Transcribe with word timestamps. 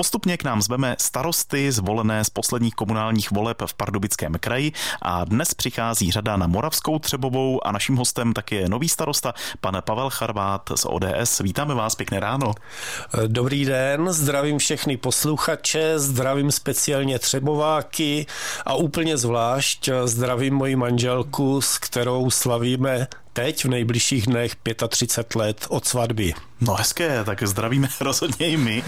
Postupně 0.00 0.36
k 0.36 0.44
nám 0.44 0.62
zveme 0.62 0.96
starosty 0.98 1.72
zvolené 1.72 2.24
z 2.24 2.30
posledních 2.30 2.74
komunálních 2.74 3.30
voleb 3.30 3.62
v 3.66 3.74
Pardubickém 3.74 4.34
kraji 4.40 4.72
a 5.02 5.24
dnes 5.24 5.54
přichází 5.54 6.12
řada 6.12 6.36
na 6.36 6.46
Moravskou 6.46 6.98
Třebovou 6.98 7.66
a 7.66 7.72
naším 7.72 7.96
hostem 7.96 8.32
tak 8.32 8.52
je 8.52 8.68
nový 8.68 8.88
starosta, 8.88 9.34
pan 9.60 9.82
Pavel 9.84 10.10
Charvát 10.10 10.70
z 10.74 10.86
ODS. 10.88 11.38
Vítáme 11.40 11.74
vás, 11.74 11.94
pěkné 11.94 12.20
ráno. 12.20 12.52
Dobrý 13.26 13.64
den, 13.64 14.12
zdravím 14.12 14.58
všechny 14.58 14.96
posluchače, 14.96 15.98
zdravím 15.98 16.52
speciálně 16.52 17.18
Třebováky 17.18 18.26
a 18.66 18.74
úplně 18.74 19.16
zvlášť 19.16 19.88
zdravím 20.04 20.54
moji 20.54 20.76
manželku, 20.76 21.60
s 21.60 21.78
kterou 21.78 22.30
slavíme 22.30 23.06
teď 23.32 23.64
v 23.64 23.68
nejbližších 23.68 24.26
dnech 24.26 24.56
35 24.88 25.40
let 25.40 25.66
od 25.68 25.86
svatby. 25.86 26.34
No 26.60 26.74
hezké, 26.74 27.24
tak 27.24 27.42
zdravíme 27.42 27.88
rozhodně 28.00 28.48
i 28.48 28.56
my 28.56 28.84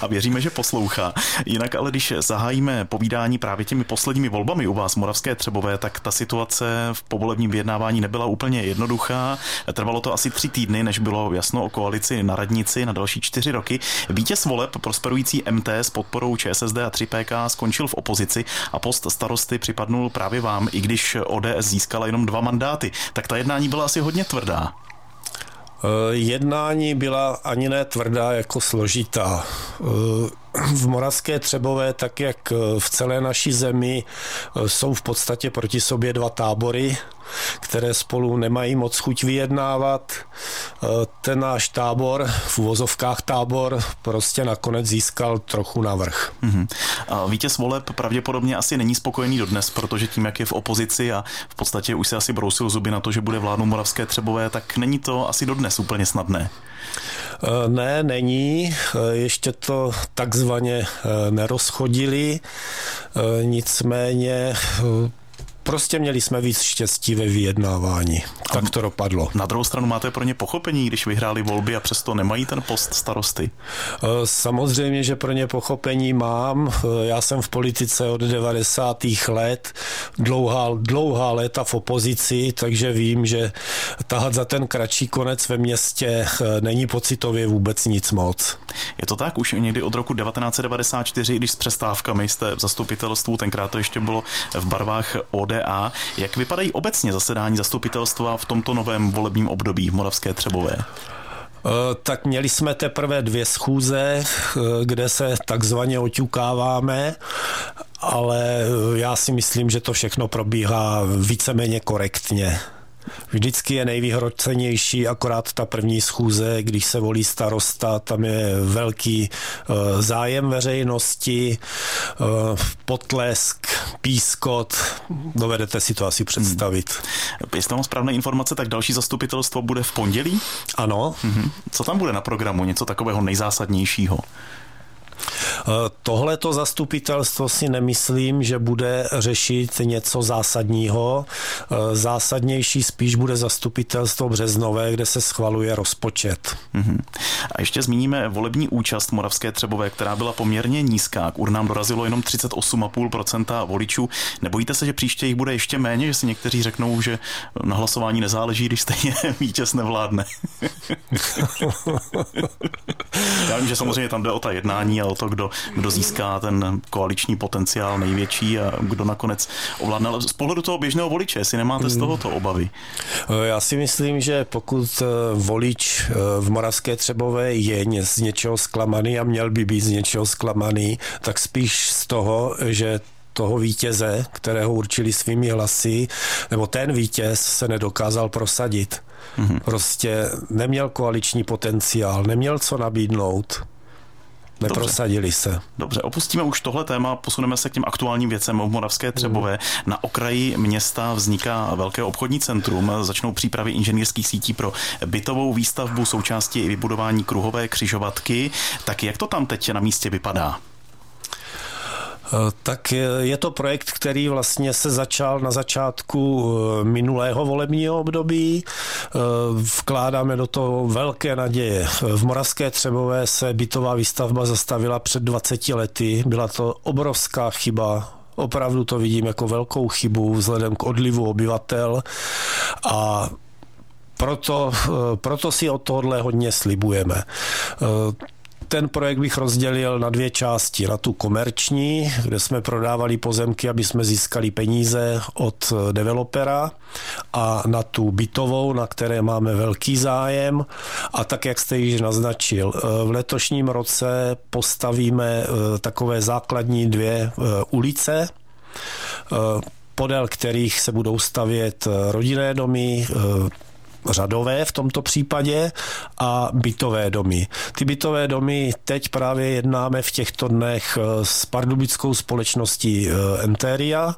a 0.00 0.06
věříme, 0.06 0.40
že 0.40 0.50
poslouchá. 0.50 1.14
Jinak 1.46 1.74
ale 1.74 1.90
když 1.90 2.12
zahájíme 2.18 2.84
povídání 2.84 3.38
právě 3.38 3.64
těmi 3.64 3.84
posledními 3.84 4.28
volbami 4.28 4.66
u 4.66 4.74
vás 4.74 4.96
Moravské 4.96 5.34
Třebové, 5.34 5.78
tak 5.78 6.00
ta 6.00 6.10
situace 6.10 6.64
v 6.92 7.02
povolebním 7.02 7.50
vyjednávání 7.50 8.00
nebyla 8.00 8.26
úplně 8.26 8.62
jednoduchá. 8.62 9.38
Trvalo 9.72 10.00
to 10.00 10.12
asi 10.12 10.30
tři 10.30 10.48
týdny, 10.48 10.82
než 10.82 10.98
bylo 10.98 11.32
jasno 11.34 11.64
o 11.64 11.70
koalici 11.70 12.22
na 12.22 12.36
radnici 12.36 12.86
na 12.86 12.92
další 12.92 13.20
čtyři 13.20 13.50
roky. 13.50 13.80
Vítěz 14.08 14.44
voleb 14.44 14.76
prosperující 14.80 15.42
MT 15.50 15.68
s 15.68 15.90
podporou 15.90 16.36
ČSSD 16.36 16.76
a 16.78 16.90
3PK 16.90 17.48
skončil 17.48 17.86
v 17.86 17.94
opozici 17.94 18.44
a 18.72 18.78
post 18.78 19.06
starosty 19.08 19.58
připadnul 19.58 20.10
právě 20.10 20.40
vám, 20.40 20.68
i 20.72 20.80
když 20.80 21.16
ODS 21.26 21.46
získala 21.58 22.06
jenom 22.06 22.26
dva 22.26 22.40
mandáty. 22.40 22.92
Tak 23.12 23.28
ta 23.28 23.36
jednání 23.36 23.68
byla 23.72 23.84
asi 23.84 24.00
hodně 24.00 24.24
tvrdá. 24.24 24.72
Eh, 24.72 25.88
jednání 26.10 26.94
byla 26.94 27.40
ani 27.44 27.68
ne 27.68 27.84
tvrdá, 27.84 28.32
jako 28.32 28.60
složitá. 28.60 29.44
Eh, 29.80 29.84
v 30.74 30.88
Moravské 30.88 31.38
Třebové, 31.38 31.92
tak 31.92 32.20
jak 32.20 32.52
v 32.78 32.90
celé 32.90 33.20
naší 33.20 33.52
zemi, 33.52 34.04
jsou 34.66 34.94
v 34.94 35.02
podstatě 35.02 35.50
proti 35.50 35.80
sobě 35.80 36.12
dva 36.12 36.28
tábory, 36.28 36.96
které 37.60 37.94
spolu 37.94 38.36
nemají 38.36 38.76
moc 38.76 38.98
chuť 38.98 39.24
vyjednávat. 39.24 40.12
Ten 41.20 41.40
náš 41.40 41.68
tábor, 41.68 42.30
v 42.46 42.58
uvozovkách 42.58 43.22
tábor, 43.22 43.80
prostě 44.02 44.44
nakonec 44.44 44.86
získal 44.86 45.38
trochu 45.38 45.82
navrh. 45.82 46.32
Mm-hmm. 46.42 46.66
A 47.08 47.26
vítěz 47.26 47.58
voleb 47.58 47.90
pravděpodobně 47.90 48.56
asi 48.56 48.76
není 48.76 48.94
spokojený 48.94 49.38
dodnes, 49.38 49.70
protože 49.70 50.06
tím, 50.06 50.24
jak 50.24 50.40
je 50.40 50.46
v 50.46 50.52
opozici 50.52 51.12
a 51.12 51.24
v 51.48 51.54
podstatě 51.54 51.94
už 51.94 52.08
se 52.08 52.16
asi 52.16 52.32
brousil 52.32 52.70
zuby 52.70 52.90
na 52.90 53.00
to, 53.00 53.12
že 53.12 53.20
bude 53.20 53.38
vládnout 53.38 53.66
Moravské 53.66 54.06
Třebové, 54.06 54.50
tak 54.50 54.76
není 54.76 54.98
to 54.98 55.28
asi 55.28 55.46
dodnes 55.46 55.78
úplně 55.78 56.06
snadné. 56.06 56.50
Eh, 57.42 57.68
ne, 57.68 58.02
není. 58.02 58.74
Eh, 58.74 59.16
ještě 59.16 59.52
to 59.52 59.90
takzvaně 60.14 60.86
nerozchodili. 61.30 62.40
Nicméně 63.42 64.54
Prostě 65.62 65.98
měli 65.98 66.20
jsme 66.20 66.40
víc 66.40 66.62
štěstí 66.62 67.14
ve 67.14 67.24
vyjednávání. 67.24 68.22
Tak 68.52 68.70
to 68.70 68.80
dopadlo. 68.80 69.28
Na 69.34 69.46
druhou 69.46 69.64
stranu 69.64 69.86
máte 69.86 70.10
pro 70.10 70.24
ně 70.24 70.34
pochopení, 70.34 70.86
když 70.86 71.06
vyhráli 71.06 71.42
volby 71.42 71.76
a 71.76 71.80
přesto 71.80 72.14
nemají 72.14 72.46
ten 72.46 72.62
post 72.62 72.94
starosty? 72.94 73.50
Eh, 74.02 74.06
samozřejmě, 74.24 75.02
že 75.02 75.16
pro 75.16 75.32
ně 75.32 75.46
pochopení 75.46 76.12
mám. 76.12 76.72
Eh, 76.74 77.06
já 77.06 77.20
jsem 77.20 77.42
v 77.42 77.48
politice 77.48 78.08
od 78.08 78.20
90. 78.20 79.28
let, 79.28 79.72
dlouhá, 80.18 80.68
dlouhá 80.74 81.32
léta 81.32 81.64
v 81.64 81.74
opozici, 81.74 82.52
takže 82.52 82.92
vím, 82.92 83.26
že 83.26 83.52
tahat 84.06 84.34
za 84.34 84.44
ten 84.44 84.66
kratší 84.66 85.08
konec 85.08 85.48
ve 85.48 85.58
městě 85.58 86.06
eh, 86.06 86.60
není 86.60 86.86
pocitově 86.86 87.46
vůbec 87.46 87.86
nic 87.86 88.12
moc. 88.12 88.58
Je 89.00 89.06
to 89.06 89.16
tak? 89.16 89.38
Už 89.38 89.52
někdy 89.52 89.82
od 89.82 89.94
roku 89.94 90.14
1994, 90.14 91.36
když 91.36 91.50
s 91.50 91.56
přestávkami 91.56 92.28
jste 92.28 92.56
v 92.56 92.60
zastupitelstvu, 92.60 93.36
tenkrát 93.36 93.70
to 93.70 93.78
ještě 93.78 94.00
bylo 94.00 94.24
v 94.54 94.64
barvách 94.66 95.16
od 95.30 95.51
ODA. 95.60 95.92
Jak 96.18 96.36
vypadají 96.36 96.72
obecně 96.72 97.12
zasedání 97.12 97.56
zastupitelstva 97.56 98.36
v 98.36 98.44
tomto 98.44 98.74
novém 98.74 99.10
volebním 99.10 99.48
období 99.48 99.90
v 99.90 99.94
Moravské 99.94 100.34
Třebové? 100.34 100.76
Eh, 100.76 101.70
tak 102.02 102.26
měli 102.26 102.48
jsme 102.48 102.74
teprve 102.74 103.22
dvě 103.22 103.44
schůze, 103.44 104.24
eh, 104.24 104.60
kde 104.84 105.08
se 105.08 105.34
takzvaně 105.46 105.98
oťukáváme, 105.98 107.14
ale 108.00 108.40
eh, 108.44 108.98
já 108.98 109.16
si 109.16 109.32
myslím, 109.32 109.70
že 109.70 109.80
to 109.80 109.92
všechno 109.92 110.28
probíhá 110.28 111.02
víceméně 111.20 111.80
korektně. 111.80 112.60
Vždycky 113.32 113.74
je 113.74 113.84
nejvýhrocenější 113.84 115.08
akorát 115.08 115.52
ta 115.52 115.66
první 115.66 116.00
schůze, 116.00 116.62
když 116.62 116.84
se 116.84 117.00
volí 117.00 117.24
starosta, 117.24 117.98
tam 117.98 118.24
je 118.24 118.60
velký 118.60 119.30
uh, 119.68 119.76
zájem 120.00 120.50
veřejnosti, 120.50 121.58
uh, 122.20 122.58
potlesk, 122.84 123.66
pískot, 124.00 124.76
dovedete 125.34 125.80
si 125.80 125.94
to 125.94 126.06
asi 126.06 126.24
představit. 126.24 126.90
Hmm. 126.90 127.48
Jestli 127.54 127.74
mám 127.74 127.84
správné 127.84 128.12
informace, 128.12 128.54
tak 128.54 128.68
další 128.68 128.92
zastupitelstvo 128.92 129.62
bude 129.62 129.82
v 129.82 129.92
pondělí? 129.92 130.40
Ano. 130.76 131.14
Hmm. 131.22 131.50
Co 131.70 131.84
tam 131.84 131.98
bude 131.98 132.12
na 132.12 132.20
programu? 132.20 132.64
Něco 132.64 132.84
takového 132.84 133.22
nejzásadnějšího? 133.22 134.18
Tohleto 136.02 136.52
zastupitelstvo 136.52 137.48
si 137.48 137.68
nemyslím, 137.68 138.42
že 138.42 138.58
bude 138.58 139.08
řešit 139.18 139.80
něco 139.84 140.22
zásadního. 140.22 141.26
Zásadnější 141.92 142.82
spíš 142.82 143.14
bude 143.14 143.36
zastupitelstvo 143.36 144.28
Březnové, 144.28 144.92
kde 144.92 145.06
se 145.06 145.20
schvaluje 145.20 145.74
rozpočet. 145.74 146.56
Mm-hmm. 146.74 146.98
A 147.52 147.60
ještě 147.60 147.82
zmíníme 147.82 148.28
volební 148.28 148.68
účast 148.68 149.12
Moravské 149.12 149.52
Třebové, 149.52 149.90
která 149.90 150.16
byla 150.16 150.32
poměrně 150.32 150.82
nízká. 150.82 151.30
K 151.30 151.38
urnám 151.38 151.68
dorazilo 151.68 152.04
jenom 152.04 152.20
38,5% 152.20 153.66
voličů. 153.66 154.08
Nebojíte 154.42 154.74
se, 154.74 154.86
že 154.86 154.92
příště 154.92 155.26
jich 155.26 155.36
bude 155.36 155.52
ještě 155.52 155.78
méně, 155.78 156.06
že 156.06 156.14
si 156.14 156.26
někteří 156.26 156.62
řeknou, 156.62 157.00
že 157.00 157.18
na 157.64 157.76
hlasování 157.76 158.20
nezáleží, 158.20 158.66
když 158.66 158.80
stejně 158.80 159.14
vítěz 159.40 159.74
nevládne? 159.74 160.24
Já 163.48 163.56
vím, 163.56 163.68
že 163.68 163.76
samozřejmě 163.76 164.08
tam 164.08 164.22
jde 164.22 164.30
o 164.30 164.38
ta 164.38 164.52
jednání 164.52 165.00
a 165.00 165.06
o 165.06 165.14
to, 165.14 165.28
kdo, 165.28 165.50
kdo 165.74 165.90
získá 165.90 166.40
ten 166.40 166.80
koaliční 166.90 167.36
potenciál 167.36 167.98
největší 167.98 168.58
a 168.58 168.72
kdo 168.80 169.04
nakonec 169.04 169.48
ovládne. 169.78 170.08
Ale 170.08 170.22
z 170.22 170.32
pohledu 170.32 170.62
toho 170.62 170.78
běžného 170.78 171.10
voliče, 171.10 171.38
jestli 171.38 171.58
nemáte 171.58 171.90
z 171.90 171.96
tohoto 171.96 172.30
obavy? 172.30 172.70
Eh, 173.28 173.46
já 173.46 173.60
si 173.60 173.76
myslím, 173.76 174.20
že 174.20 174.44
pokud 174.44 175.02
eh, 175.02 175.04
volič 175.34 176.04
eh, 176.10 176.14
v 176.40 176.50
Moravské 176.50 176.96
Třebové 176.96 177.54
je 177.54 178.04
z 178.04 178.16
něčeho 178.16 178.56
zklamaný 178.56 179.18
a 179.18 179.24
měl 179.24 179.50
by 179.50 179.64
být 179.64 179.80
z 179.80 179.90
něčeho 179.90 180.26
zklamaný, 180.26 180.98
tak 181.20 181.38
spíš 181.38 181.88
z 181.88 182.06
toho, 182.06 182.56
že 182.66 183.00
toho 183.32 183.58
vítěze, 183.58 184.26
kterého 184.32 184.72
určili 184.72 185.12
svými 185.12 185.48
hlasy, 185.48 186.08
nebo 186.50 186.66
ten 186.66 186.92
vítěz 186.92 187.40
se 187.40 187.68
nedokázal 187.68 188.28
prosadit. 188.28 189.02
Mm-hmm. 189.38 189.60
Prostě 189.60 190.30
neměl 190.50 190.88
koaliční 190.88 191.44
potenciál, 191.44 192.22
neměl 192.22 192.58
co 192.58 192.78
nabídnout. 192.78 193.62
Neprosadili 194.62 195.22
Dobře. 195.22 195.32
se. 195.32 195.60
Dobře, 195.78 196.02
opustíme 196.02 196.42
už 196.42 196.60
tohle 196.60 196.84
téma, 196.84 197.16
posuneme 197.16 197.56
se 197.56 197.70
k 197.70 197.72
těm 197.72 197.84
aktuálním 197.86 198.28
věcem 198.28 198.58
v 198.60 198.68
Moravské 198.68 199.12
Třebové. 199.12 199.52
Mm. 199.52 199.90
Na 199.90 200.04
okraji 200.04 200.56
města 200.56 201.14
vzniká 201.14 201.74
velké 201.74 202.02
obchodní 202.02 202.40
centrum, 202.40 202.92
začnou 203.00 203.32
přípravy 203.32 203.72
inženýrských 203.72 204.26
sítí 204.26 204.52
pro 204.52 204.72
bytovou 205.06 205.52
výstavbu, 205.52 206.04
součástí 206.04 206.60
i 206.60 206.68
vybudování 206.68 207.24
kruhové 207.24 207.68
křižovatky. 207.68 208.50
Tak 208.84 209.02
jak 209.02 209.18
to 209.18 209.26
tam 209.26 209.46
teď 209.46 209.72
na 209.72 209.80
místě 209.80 210.10
vypadá? 210.10 210.58
Eh, 212.32 212.52
tak 212.62 212.92
je 213.20 213.36
to 213.36 213.50
projekt, 213.50 213.90
který 213.92 214.28
vlastně 214.28 214.72
se 214.72 214.90
začal 214.90 215.40
na 215.40 215.50
začátku 215.50 216.52
eh, 216.80 216.84
minulého 216.84 217.46
volebního 217.46 218.00
období. 218.00 218.64
Eh, 219.14 219.18
vkládáme 219.78 220.36
do 220.36 220.46
toho 220.46 220.88
velké 220.88 221.36
naděje. 221.36 221.86
V 222.16 222.24
Moravské 222.24 222.70
Třebové 222.70 223.26
se 223.26 223.52
bytová 223.52 223.94
výstavba 223.94 224.46
zastavila 224.46 224.98
před 224.98 225.22
20 225.22 225.74
lety. 225.74 226.24
Byla 226.26 226.48
to 226.48 226.74
obrovská 226.82 227.50
chyba 227.50 228.18
Opravdu 228.34 228.84
to 228.84 228.98
vidím 228.98 229.26
jako 229.26 229.48
velkou 229.48 229.88
chybu 229.88 230.34
vzhledem 230.34 230.76
k 230.76 230.82
odlivu 230.82 231.24
obyvatel 231.30 232.02
a 232.84 233.30
proto, 234.16 234.72
proto 235.14 235.52
si 235.52 235.70
od 235.70 235.82
tohohle 235.82 236.22
hodně 236.22 236.52
slibujeme. 236.52 237.22
Ten 238.72 238.88
projekt 238.88 239.18
bych 239.18 239.38
rozdělil 239.38 239.98
na 239.98 240.10
dvě 240.10 240.30
části. 240.30 240.86
Na 240.86 240.96
tu 240.96 241.12
komerční, 241.12 242.12
kde 242.24 242.40
jsme 242.40 242.60
prodávali 242.60 243.16
pozemky, 243.16 243.68
aby 243.68 243.84
jsme 243.84 244.04
získali 244.04 244.50
peníze 244.50 245.20
od 245.34 245.72
developera 245.92 246.70
a 247.32 247.62
na 247.66 247.82
tu 247.82 248.10
bytovou, 248.10 248.72
na 248.72 248.86
které 248.86 249.22
máme 249.22 249.54
velký 249.54 249.96
zájem. 249.96 250.66
A 251.12 251.24
tak, 251.24 251.44
jak 251.44 251.58
jste 251.58 251.78
již 251.78 252.00
naznačil, 252.00 252.72
v 253.04 253.10
letošním 253.10 253.68
roce 253.68 254.36
postavíme 254.50 255.42
eh, 255.44 255.78
takové 255.78 256.22
základní 256.22 256.90
dvě 256.90 257.32
eh, 257.38 257.42
ulice, 257.70 258.28
eh, 258.28 259.36
podél 259.94 260.28
kterých 260.28 260.80
se 260.80 260.92
budou 260.92 261.18
stavět 261.18 261.88
rodinné 262.10 262.54
domy, 262.54 263.06
řadové 264.10 264.64
v 264.64 264.72
tomto 264.72 265.02
případě 265.02 265.72
a 266.18 266.50
bytové 266.52 267.10
domy. 267.10 267.46
Ty 267.78 267.84
bytové 267.84 268.28
domy 268.28 268.72
teď 268.84 269.08
právě 269.08 269.48
jednáme 269.48 270.02
v 270.02 270.10
těchto 270.10 270.48
dnech 270.48 270.98
s 271.22 271.46
pardubickou 271.46 272.14
společností 272.14 273.08
Enteria, 273.42 274.14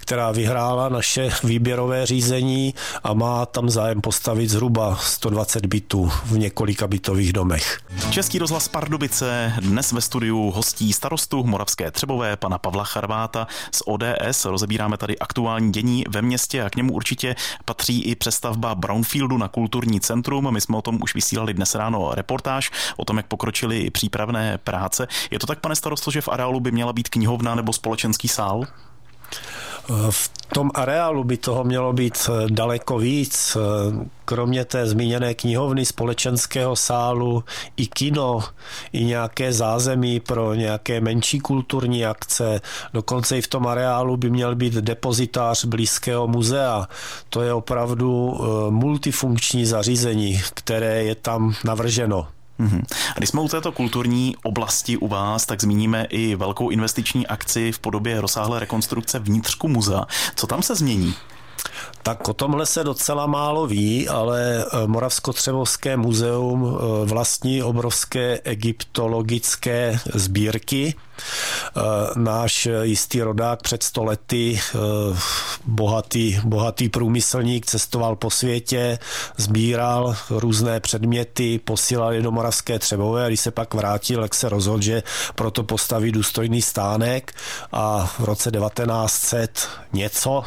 která 0.00 0.32
vyhrála 0.32 0.88
naše 0.88 1.30
výběrové 1.44 2.06
řízení 2.06 2.74
a 3.04 3.14
má 3.14 3.46
tam 3.46 3.70
zájem 3.70 4.00
postavit 4.00 4.48
zhruba 4.48 4.96
120 4.96 5.66
bytů 5.66 6.12
v 6.24 6.38
několika 6.38 6.86
bytových 6.86 7.32
domech. 7.32 7.80
Český 8.10 8.38
rozhlas 8.38 8.68
Pardubice 8.68 9.52
dnes 9.60 9.92
ve 9.92 10.00
studiu 10.00 10.50
hostí 10.50 10.92
starostu 10.92 11.44
Moravské 11.44 11.90
Třebové, 11.90 12.36
pana 12.36 12.58
Pavla 12.58 12.84
Charváta 12.84 13.46
z 13.72 13.82
ODS. 13.86 14.44
Rozebíráme 14.44 14.96
tady 14.96 15.18
aktuální 15.18 15.72
dění 15.72 16.04
ve 16.08 16.22
městě 16.22 16.62
a 16.62 16.70
k 16.70 16.76
němu 16.76 16.92
určitě 16.92 17.36
patří 17.64 18.02
i 18.02 18.14
přestavba 18.14 18.74
Brownfieldu 18.74 19.38
na 19.38 19.48
kulturní 19.48 20.00
centrum. 20.00 20.52
My 20.52 20.60
jsme 20.60 20.76
o 20.76 20.82
tom 20.82 20.98
už 21.02 21.14
vysílali 21.14 21.54
dnes 21.54 21.74
ráno 21.74 22.10
reportáž 22.14 22.70
o 22.96 23.04
tom, 23.04 23.16
jak 23.16 23.26
pokročily 23.26 23.90
přípravné 23.90 24.58
práce. 24.58 25.06
Je 25.30 25.38
to 25.38 25.46
tak, 25.46 25.60
pane 25.60 25.76
starosto, 25.76 26.10
že 26.10 26.20
v 26.20 26.28
areálu 26.28 26.60
by 26.60 26.70
měla 26.70 26.92
být 26.92 27.08
knihovna 27.08 27.54
nebo 27.54 27.72
společenský 27.72 28.28
sál? 28.28 28.66
V 30.10 30.30
tom 30.54 30.70
areálu 30.74 31.24
by 31.24 31.36
toho 31.36 31.64
mělo 31.64 31.92
být 31.92 32.28
eh, 32.28 32.46
daleko 32.50 32.98
víc. 32.98 33.56
Eh, 33.56 34.06
kromě 34.24 34.64
té 34.64 34.86
zmíněné 34.86 35.34
knihovny, 35.34 35.84
společenského 35.84 36.76
sálu, 36.76 37.44
i 37.76 37.86
kino, 37.86 38.40
i 38.92 39.04
nějaké 39.04 39.52
zázemí 39.52 40.20
pro 40.20 40.54
nějaké 40.54 41.00
menší 41.00 41.40
kulturní 41.40 42.06
akce. 42.06 42.60
Dokonce 42.92 43.38
i 43.38 43.42
v 43.42 43.48
tom 43.48 43.66
areálu 43.66 44.16
by 44.16 44.30
měl 44.30 44.54
být 44.54 44.74
depozitář 44.74 45.64
blízkého 45.64 46.28
muzea. 46.28 46.88
To 47.28 47.42
je 47.42 47.52
opravdu 47.52 48.34
eh, 48.34 48.70
multifunkční 48.70 49.66
zařízení, 49.66 50.40
které 50.54 51.04
je 51.04 51.14
tam 51.14 51.54
navrženo. 51.64 52.26
Mm-hmm. 52.60 52.82
A 53.16 53.18
když 53.18 53.28
jsme 53.28 53.40
u 53.40 53.48
této 53.48 53.72
kulturní 53.72 54.36
oblasti 54.42 54.96
u 54.96 55.08
vás, 55.08 55.46
tak 55.46 55.60
zmíníme 55.60 56.04
i 56.04 56.36
velkou 56.36 56.70
investiční 56.70 57.26
akci 57.26 57.72
v 57.72 57.78
podobě 57.78 58.20
rozsáhlé 58.20 58.60
rekonstrukce 58.60 59.18
vnitřku 59.18 59.68
muzea. 59.68 60.06
Co 60.34 60.46
tam 60.46 60.62
se 60.62 60.74
změní? 60.74 61.14
Tak 62.04 62.28
o 62.28 62.32
tomhle 62.32 62.66
se 62.66 62.84
docela 62.84 63.26
málo 63.26 63.66
ví, 63.66 64.08
ale 64.08 64.64
eh, 64.64 64.86
Moravskotřebovské 64.86 65.96
muzeum 65.96 66.64
eh, 66.76 67.06
vlastní 67.06 67.62
obrovské 67.62 68.40
egyptologické 68.44 69.98
sbírky. 70.14 70.94
Eh, 70.94 71.80
náš 72.16 72.68
jistý 72.82 73.22
rodák 73.22 73.62
před 73.62 73.82
stolety, 73.82 74.60
bohatý, 75.64 76.40
bohatý 76.44 76.88
průmyslník, 76.88 77.66
cestoval 77.66 78.16
po 78.16 78.30
světě, 78.30 78.98
sbíral 79.36 80.16
různé 80.30 80.80
předměty, 80.80 81.58
posílal 81.58 82.12
je 82.12 82.22
do 82.22 82.30
Moravské 82.30 82.78
Třebové 82.78 83.24
a 83.24 83.28
když 83.28 83.40
se 83.40 83.50
pak 83.50 83.74
vrátil, 83.74 84.20
tak 84.20 84.34
se 84.34 84.48
rozhodl, 84.48 84.82
že 84.82 85.02
proto 85.34 85.62
postaví 85.62 86.12
důstojný 86.12 86.62
stánek 86.62 87.32
a 87.72 88.12
v 88.18 88.24
roce 88.24 88.50
1900 88.50 89.68
něco 89.92 90.44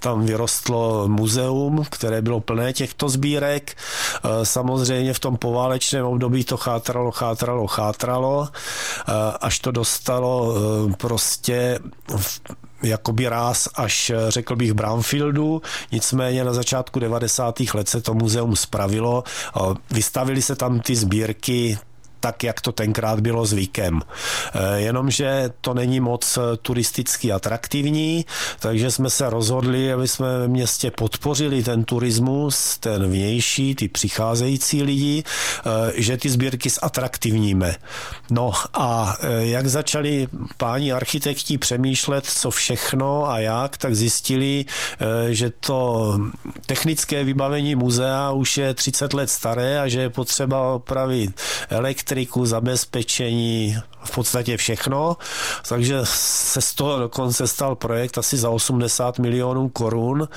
tam 0.00 0.20
vyrostlo 0.38 1.08
muzeum, 1.08 1.84
které 1.90 2.22
bylo 2.22 2.40
plné 2.40 2.72
těchto 2.72 3.08
sbírek. 3.08 3.74
E, 3.74 4.46
samozřejmě 4.46 5.12
v 5.14 5.18
tom 5.18 5.36
poválečném 5.36 6.06
období 6.06 6.44
to 6.44 6.56
chátralo, 6.56 7.10
chátralo, 7.10 7.66
chátralo, 7.66 8.48
e, 8.48 8.52
až 9.40 9.58
to 9.58 9.70
dostalo 9.70 10.54
e, 10.54 10.92
prostě 10.96 11.78
jakoby 12.82 13.28
ráz 13.28 13.68
až 13.74 14.12
řekl 14.28 14.56
bych 14.56 14.72
Brownfieldu, 14.72 15.62
nicméně 15.92 16.44
na 16.44 16.52
začátku 16.52 17.00
90. 17.00 17.60
let 17.74 17.88
se 17.88 18.00
to 18.00 18.14
muzeum 18.14 18.56
spravilo, 18.56 19.24
vystavili 19.90 20.42
se 20.42 20.56
tam 20.56 20.80
ty 20.80 20.96
sbírky 20.96 21.78
tak, 22.20 22.44
jak 22.44 22.60
to 22.60 22.72
tenkrát 22.72 23.20
bylo 23.20 23.46
zvykem. 23.46 24.00
Eh, 24.54 24.80
jenomže 24.80 25.50
to 25.60 25.74
není 25.74 26.00
moc 26.00 26.36
eh, 26.36 26.56
turisticky 26.56 27.32
atraktivní, 27.32 28.26
takže 28.60 28.90
jsme 28.90 29.10
se 29.10 29.30
rozhodli, 29.30 29.92
aby 29.92 30.08
jsme 30.08 30.38
ve 30.38 30.48
městě 30.48 30.90
podpořili 30.90 31.62
ten 31.62 31.84
turismus, 31.84 32.78
ten 32.78 33.10
vnější, 33.10 33.74
ty 33.74 33.88
přicházející 33.88 34.82
lidi, 34.82 35.24
eh, 35.24 35.92
že 35.94 36.16
ty 36.16 36.30
sbírky 36.30 36.70
zatraktivníme. 36.70 37.74
No 38.30 38.52
a 38.74 39.16
jak 39.38 39.66
začali 39.66 40.28
páni 40.56 40.92
architekti 40.92 41.58
přemýšlet, 41.58 42.26
co 42.26 42.50
všechno 42.50 43.30
a 43.30 43.38
jak, 43.38 43.76
tak 43.76 43.94
zjistili, 43.94 44.64
že 45.30 45.50
to 45.50 46.18
technické 46.66 47.24
vybavení 47.24 47.74
muzea 47.74 48.30
už 48.30 48.58
je 48.58 48.74
30 48.74 49.14
let 49.14 49.30
staré 49.30 49.80
a 49.80 49.88
že 49.88 50.00
je 50.00 50.10
potřeba 50.10 50.72
opravit 50.74 51.40
elektriku, 51.68 52.07
elektriku, 52.08 52.46
zabezpečení, 52.46 53.76
v 54.04 54.10
podstatě 54.10 54.56
všechno, 54.56 55.16
takže 55.68 56.00
se 56.04 56.60
z 56.60 56.74
toho 56.74 56.98
dokonce 56.98 57.46
stal 57.46 57.74
projekt 57.76 58.18
asi 58.18 58.36
za 58.36 58.50
80 58.50 59.18
milionů 59.18 59.68
korun 59.68 60.28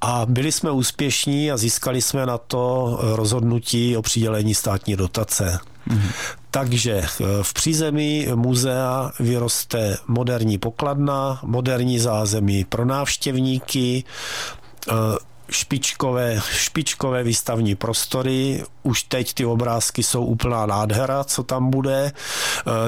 a 0.00 0.26
byli 0.26 0.52
jsme 0.52 0.70
úspěšní 0.70 1.52
a 1.52 1.56
získali 1.56 2.02
jsme 2.02 2.26
na 2.26 2.38
to 2.38 2.98
rozhodnutí 3.02 3.96
o 3.96 4.02
přidělení 4.02 4.54
státní 4.54 4.96
dotace. 4.96 5.58
Mm-hmm. 5.88 6.10
Takže 6.50 6.92
eh, 6.92 7.24
v 7.42 7.52
přízemí 7.52 8.26
muzea 8.34 9.10
vyroste 9.20 9.96
moderní 10.08 10.58
pokladna, 10.58 11.40
moderní 11.42 11.98
zázemí 11.98 12.64
pro 12.64 12.84
návštěvníky, 12.84 14.04
eh, 14.88 14.92
špičkové, 15.50 16.40
špičkové 16.52 17.22
výstavní 17.22 17.74
prostory. 17.74 18.64
Už 18.88 19.02
teď 19.02 19.34
ty 19.34 19.44
obrázky 19.44 20.02
jsou 20.02 20.24
úplná 20.24 20.66
nádhera, 20.66 21.24
co 21.24 21.42
tam 21.42 21.70
bude. 21.70 22.04
E, 22.04 22.12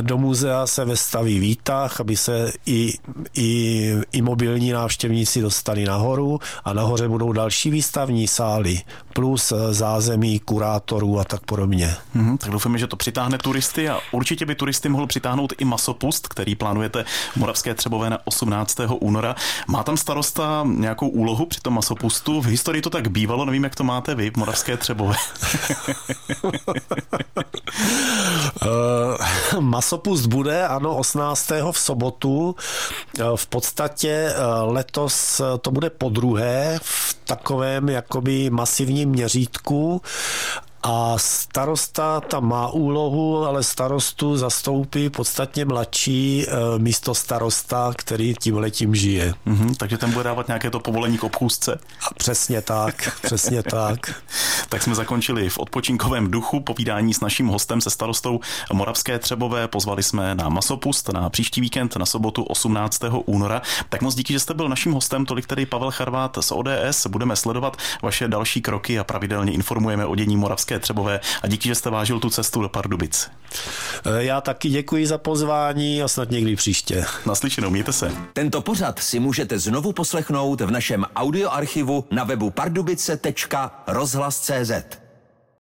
do 0.02 0.18
muzea 0.18 0.66
se 0.66 0.84
vestaví 0.84 1.38
výtah, 1.38 2.00
aby 2.00 2.16
se 2.16 2.52
i, 2.66 2.94
i, 3.34 3.94
i 4.12 4.22
mobilní 4.22 4.72
návštěvníci 4.72 5.42
dostali 5.42 5.84
nahoru 5.84 6.40
a 6.64 6.72
nahoře 6.72 7.08
budou 7.08 7.32
další 7.32 7.70
výstavní 7.70 8.28
sály 8.28 8.80
plus 9.12 9.52
e, 9.52 9.74
zázemí 9.74 10.38
kurátorů 10.38 11.20
a 11.20 11.24
tak 11.24 11.40
podobně. 11.40 11.94
Hmm, 12.14 12.38
tak 12.38 12.50
doufáme, 12.50 12.78
že 12.78 12.86
to 12.86 12.96
přitáhne 12.96 13.38
turisty 13.38 13.88
a 13.88 13.98
určitě 14.12 14.46
by 14.46 14.54
turisty 14.54 14.88
mohl 14.88 15.06
přitáhnout 15.06 15.52
i 15.58 15.64
masopust, 15.64 16.28
který 16.28 16.54
plánujete 16.54 17.04
v 17.32 17.36
Moravské 17.36 17.74
Třebové 17.74 18.10
na 18.10 18.18
18. 18.24 18.80
února. 19.00 19.34
Má 19.68 19.82
tam 19.82 19.96
starosta 19.96 20.66
nějakou 20.66 21.08
úlohu 21.08 21.46
při 21.46 21.60
tom 21.60 21.74
masopustu? 21.74 22.40
V 22.40 22.46
historii 22.46 22.82
to 22.82 22.90
tak 22.90 23.08
bývalo, 23.08 23.44
nevím, 23.44 23.64
jak 23.64 23.74
to 23.74 23.84
máte 23.84 24.14
vy 24.14 24.30
v 24.30 24.36
Moravské 24.36 24.76
Třebové. 24.76 25.14
uh, 28.62 29.60
masopust 29.60 30.26
bude, 30.26 30.66
ano, 30.66 30.96
18. 30.96 31.50
v 31.70 31.78
sobotu. 31.78 32.56
Uh, 33.20 33.36
v 33.36 33.46
podstatě 33.46 34.32
uh, 34.32 34.72
letos 34.72 35.40
to 35.60 35.70
bude 35.70 35.90
po 35.90 36.08
druhé 36.08 36.78
v 36.82 37.16
takovém 37.24 37.88
jakoby 37.88 38.50
masivním 38.50 39.08
měřítku 39.08 40.02
a 40.82 41.14
starosta 41.18 42.20
tam 42.20 42.48
má 42.48 42.68
úlohu, 42.68 43.44
ale 43.44 43.62
starostu 43.62 44.36
zastoupí 44.36 45.10
podstatně 45.10 45.64
mladší 45.64 46.46
e, 46.48 46.78
místo 46.78 47.14
starosta, 47.14 47.92
který 47.96 48.34
tím 48.34 48.56
letím 48.56 48.94
žije. 48.94 49.34
Mm-hmm, 49.46 49.74
takže 49.76 49.98
ten 49.98 50.12
bude 50.12 50.24
dávat 50.24 50.48
nějaké 50.48 50.70
to 50.70 50.80
povolení 50.80 51.18
k 51.18 51.24
obchůzce? 51.24 51.78
A 52.10 52.14
přesně 52.14 52.62
tak, 52.62 53.20
přesně 53.22 53.62
tak. 53.70 54.22
tak 54.68 54.82
jsme 54.82 54.94
zakončili 54.94 55.48
v 55.48 55.58
odpočinkovém 55.58 56.30
duchu 56.30 56.60
povídání 56.60 57.14
s 57.14 57.20
naším 57.20 57.46
hostem, 57.46 57.80
se 57.80 57.90
starostou 57.90 58.40
Moravské 58.72 59.18
Třebové. 59.18 59.68
Pozvali 59.68 60.02
jsme 60.02 60.34
na 60.34 60.48
Masopust 60.48 61.08
na 61.08 61.30
příští 61.30 61.60
víkend 61.60 61.96
na 61.96 62.06
sobotu 62.06 62.42
18. 62.42 63.00
února. 63.26 63.62
Tak 63.88 64.02
moc 64.02 64.14
díky, 64.14 64.32
že 64.32 64.40
jste 64.40 64.54
byl 64.54 64.68
naším 64.68 64.92
hostem. 64.92 65.26
Tolik 65.26 65.46
tedy 65.46 65.66
Pavel 65.66 65.90
Charvát 65.90 66.38
z 66.40 66.52
ODS. 66.52 67.06
Budeme 67.08 67.36
sledovat 67.36 67.76
vaše 68.02 68.28
další 68.28 68.62
kroky 68.62 68.98
a 68.98 69.04
pravidelně 69.04 69.52
informujeme 69.52 70.06
o 70.06 70.14
dění 70.14 70.36
Moravské 70.36 70.69
České 70.70 70.80
Třebové 70.80 71.20
a 71.42 71.46
díky, 71.46 71.68
že 71.68 71.74
jste 71.74 71.90
vážil 71.90 72.20
tu 72.20 72.30
cestu 72.30 72.62
do 72.62 72.68
Pardubic. 72.68 73.30
E, 74.04 74.24
já 74.24 74.40
taky 74.40 74.68
děkuji 74.68 75.06
za 75.06 75.18
pozvání 75.18 76.02
a 76.02 76.08
snad 76.08 76.30
někdy 76.30 76.56
příště. 76.56 77.04
Naslyšenou, 77.26 77.70
mějte 77.70 77.92
se. 77.92 78.12
Tento 78.32 78.60
pořad 78.60 78.98
si 78.98 79.20
můžete 79.20 79.58
znovu 79.58 79.92
poslechnout 79.92 80.60
v 80.60 80.70
našem 80.70 81.06
audioarchivu 81.16 82.04
na 82.10 82.24
webu 82.24 82.50
pardubice.rozhlas.cz. 82.50 84.99